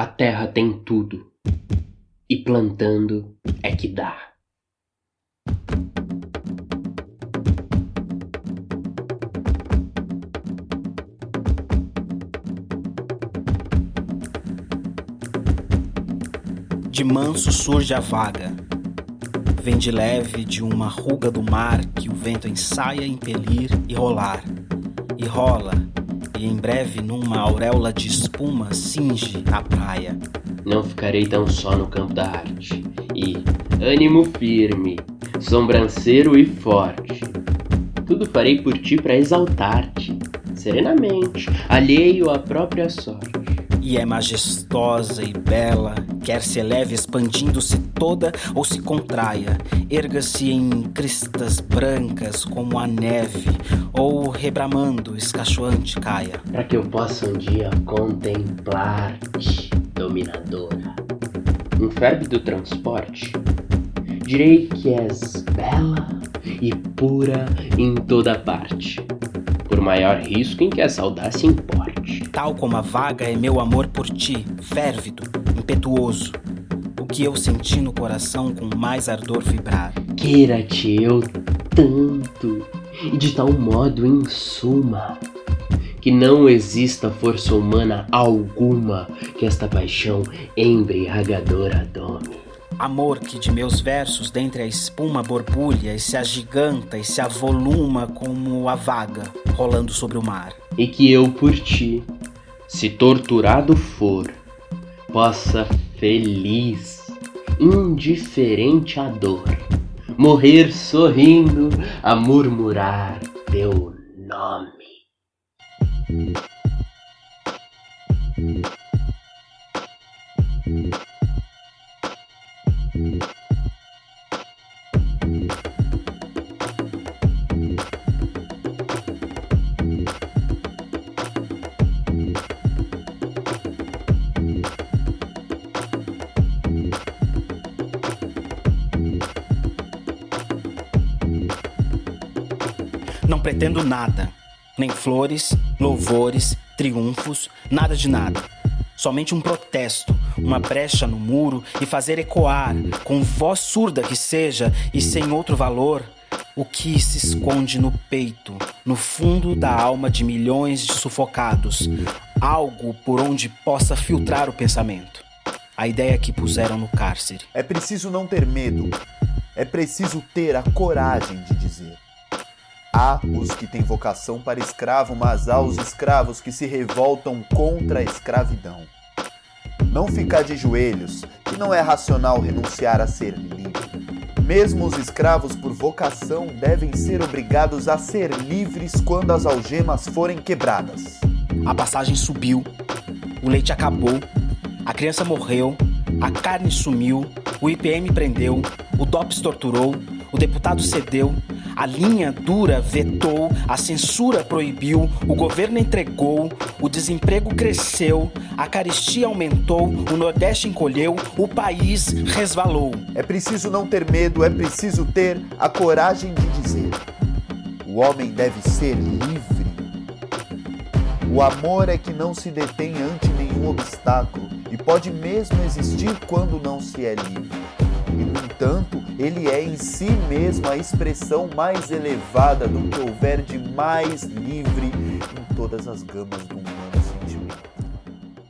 [0.00, 1.30] A terra tem tudo.
[2.26, 4.16] E plantando é que dá.
[16.88, 18.56] De manso surge a vaga.
[19.62, 24.42] Vem de leve de uma ruga do mar que o vento ensaia impelir e rolar.
[25.18, 25.89] E rola,
[26.40, 30.18] e em breve numa auréola de espuma cinge a praia.
[30.64, 32.82] Não ficarei tão só no campo da arte.
[33.14, 33.36] E
[33.84, 34.98] ânimo firme,
[35.38, 37.20] sobranceiro e forte.
[38.06, 40.18] Tudo farei por ti para exaltar-te,
[40.54, 43.39] serenamente, alheio à própria sorte.
[43.90, 49.58] E é majestosa e bela, quer se eleve expandindo-se toda ou se contraia,
[49.90, 53.50] erga-se em cristas brancas como a neve,
[53.92, 56.40] ou rebramando, escachoante caia.
[56.52, 60.94] Para que eu possa um dia contemplar-te, dominadora.
[61.80, 63.32] Um do transporte,
[64.24, 66.06] direi que és bela
[66.62, 67.44] e pura
[67.76, 69.04] em toda parte,
[69.68, 71.89] por maior risco em que a saudade se importe.
[72.32, 75.22] Tal como a vaga é meu amor por ti, férvido,
[75.58, 76.32] impetuoso,
[77.00, 79.92] o que eu senti no coração com mais ardor vibrar.
[80.16, 81.20] Queira-te eu
[81.74, 82.66] tanto,
[83.02, 85.18] e de tal modo em suma,
[86.00, 89.06] que não exista força humana alguma
[89.38, 90.22] que esta paixão
[90.56, 92.49] embriagadora dome.
[92.80, 98.06] Amor que de meus versos dentre a espuma borbulha e se agiganta e se avoluma
[98.06, 100.54] como a vaga rolando sobre o mar.
[100.78, 102.02] E que eu por ti,
[102.66, 104.32] se torturado for,
[105.12, 105.66] possa
[105.98, 107.12] feliz,
[107.60, 109.44] indiferente à dor,
[110.16, 111.68] morrer sorrindo
[112.02, 113.20] a murmurar
[113.52, 114.89] teu nome.
[143.50, 144.30] Pretendo nada,
[144.78, 148.40] nem flores, louvores, triunfos, nada de nada.
[148.96, 154.72] Somente um protesto, uma brecha no muro e fazer ecoar, com voz surda que seja
[154.94, 156.04] e sem outro valor,
[156.54, 158.56] o que se esconde no peito,
[158.86, 161.90] no fundo da alma de milhões de sufocados,
[162.40, 165.24] algo por onde possa filtrar o pensamento.
[165.76, 167.40] A ideia que puseram no cárcere.
[167.52, 168.90] É preciso não ter medo,
[169.56, 171.98] é preciso ter a coragem de dizer.
[173.02, 178.00] Há os que têm vocação para escravo, mas há os escravos que se revoltam contra
[178.00, 178.82] a escravidão.
[179.90, 183.72] Não ficar de joelhos, que não é racional renunciar a ser livre.
[184.44, 190.36] Mesmo os escravos por vocação devem ser obrigados a ser livres quando as algemas forem
[190.36, 191.18] quebradas.
[191.64, 192.62] A passagem subiu,
[193.42, 194.20] o leite acabou,
[194.84, 195.74] a criança morreu,
[196.20, 197.24] a carne sumiu,
[197.62, 198.60] o IPM prendeu,
[198.98, 199.94] o DOPS torturou,
[200.30, 201.34] o deputado cedeu,
[201.80, 209.24] a linha dura vetou, a censura proibiu, o governo entregou, o desemprego cresceu, a caristia
[209.24, 212.92] aumentou, o Nordeste encolheu, o país resvalou.
[213.14, 216.90] É preciso não ter medo, é preciso ter a coragem de dizer:
[217.86, 219.64] o homem deve ser livre.
[221.32, 226.60] O amor é que não se detém ante nenhum obstáculo e pode mesmo existir quando
[226.62, 227.49] não se é livre.
[228.12, 233.42] E, no entanto, ele é em si mesmo a expressão mais elevada do que houver
[233.42, 237.70] de mais livre em todas as gamas do humano sentimento.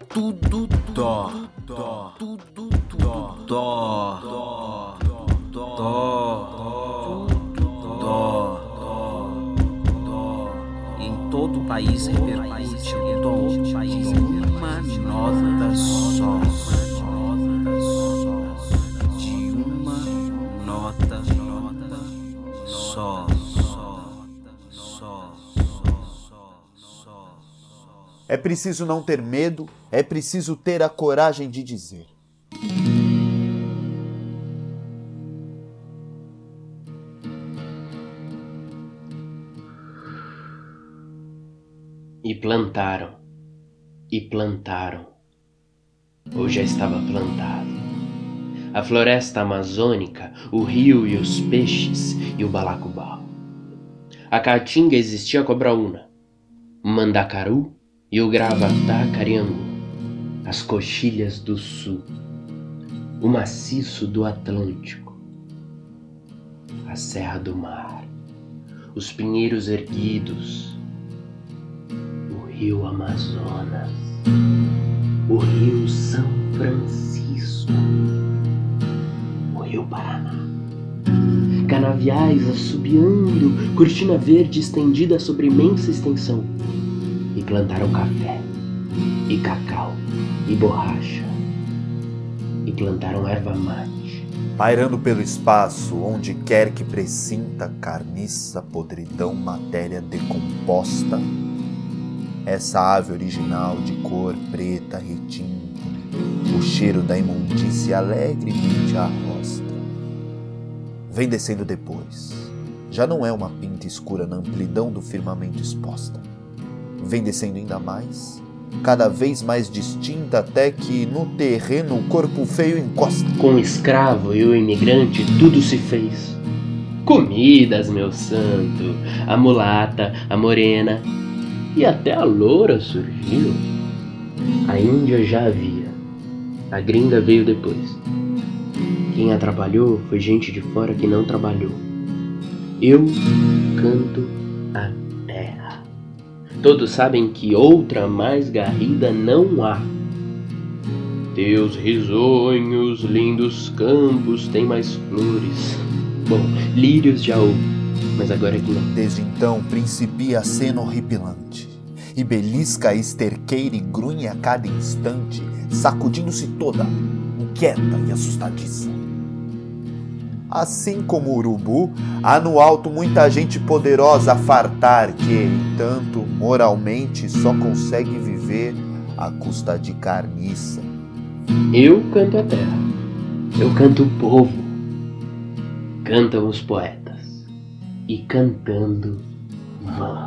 [0.09, 1.33] Tudo dó,
[1.67, 4.99] dó, tudo dó, dó, dó,
[5.51, 6.01] dó, dó,
[8.01, 8.61] dó.
[10.99, 13.50] Em todo o país repercute o dó
[28.41, 32.07] preciso não ter medo, é preciso ter a coragem de dizer.
[42.25, 43.17] E plantaram,
[44.11, 45.07] e plantaram,
[46.35, 47.71] ou já estava plantado.
[48.73, 53.21] A floresta amazônica, o rio e os peixes e o balacubau.
[54.31, 56.09] A caatinga existia cobraúna,
[56.83, 57.80] mandacaru
[58.13, 59.71] e o gravatá cariangu.
[60.45, 62.01] as coxilhas do sul,
[63.21, 65.17] o maciço do Atlântico,
[66.89, 68.05] a Serra do Mar,
[68.97, 70.77] os pinheiros erguidos,
[72.33, 73.93] o Rio Amazonas,
[75.29, 77.71] o Rio São Francisco,
[79.55, 80.35] o Rio Paraná.
[81.69, 86.45] Canaviais assobiando, cortina verde estendida sobre imensa extensão.
[87.51, 88.41] Plantaram café,
[89.29, 89.93] e cacau,
[90.47, 91.25] e borracha.
[92.65, 94.25] E plantaram erva mate.
[94.57, 101.19] Pairando pelo espaço, onde quer que presinta carniça, podridão, matéria decomposta,
[102.47, 105.81] essa ave original de cor preta retinta,
[106.57, 109.75] o cheiro da imundícia alegremente arrosta.
[111.11, 112.33] Vem descendo depois.
[112.93, 116.30] Já não é uma pinta escura na amplidão do firmamento exposta.
[117.05, 118.43] Vem descendo ainda mais,
[118.83, 123.29] cada vez mais distinta até que no terreno o corpo feio encosta.
[123.39, 126.37] Com o escravo e o imigrante tudo se fez.
[127.05, 128.95] Comidas, meu santo,
[129.27, 131.03] a mulata, a morena,
[131.77, 133.53] e até a loura surgiu.
[134.69, 135.89] A Índia já havia,
[136.71, 137.99] a gringa veio depois.
[139.15, 141.73] Quem atrapalhou foi gente de fora que não trabalhou.
[142.81, 143.05] Eu
[143.77, 144.27] canto
[144.75, 145.10] a.
[146.63, 149.81] Todos sabem que outra mais garrida não há.
[151.35, 155.79] Teus risonhos, lindos campos têm mais flores.
[156.29, 156.41] Bom,
[156.75, 157.81] lírios já houve
[158.21, 158.95] mas agora é que não.
[158.95, 161.67] Desde então principia a cena horripilante.
[162.15, 166.87] E belisca esterqueira e grunhe a cada instante, sacudindo-se toda,
[167.39, 168.91] inquieta e assustadiça.
[170.51, 171.93] Assim como o urubu,
[172.23, 178.75] há no alto muita gente poderosa a fartar que, entanto, moralmente só consegue viver
[179.17, 180.81] à custa de carniça.
[181.73, 182.79] Eu canto a terra,
[183.61, 184.53] eu canto o povo,
[186.05, 187.47] cantam os poetas
[188.09, 189.21] e cantando
[189.83, 190.20] vão.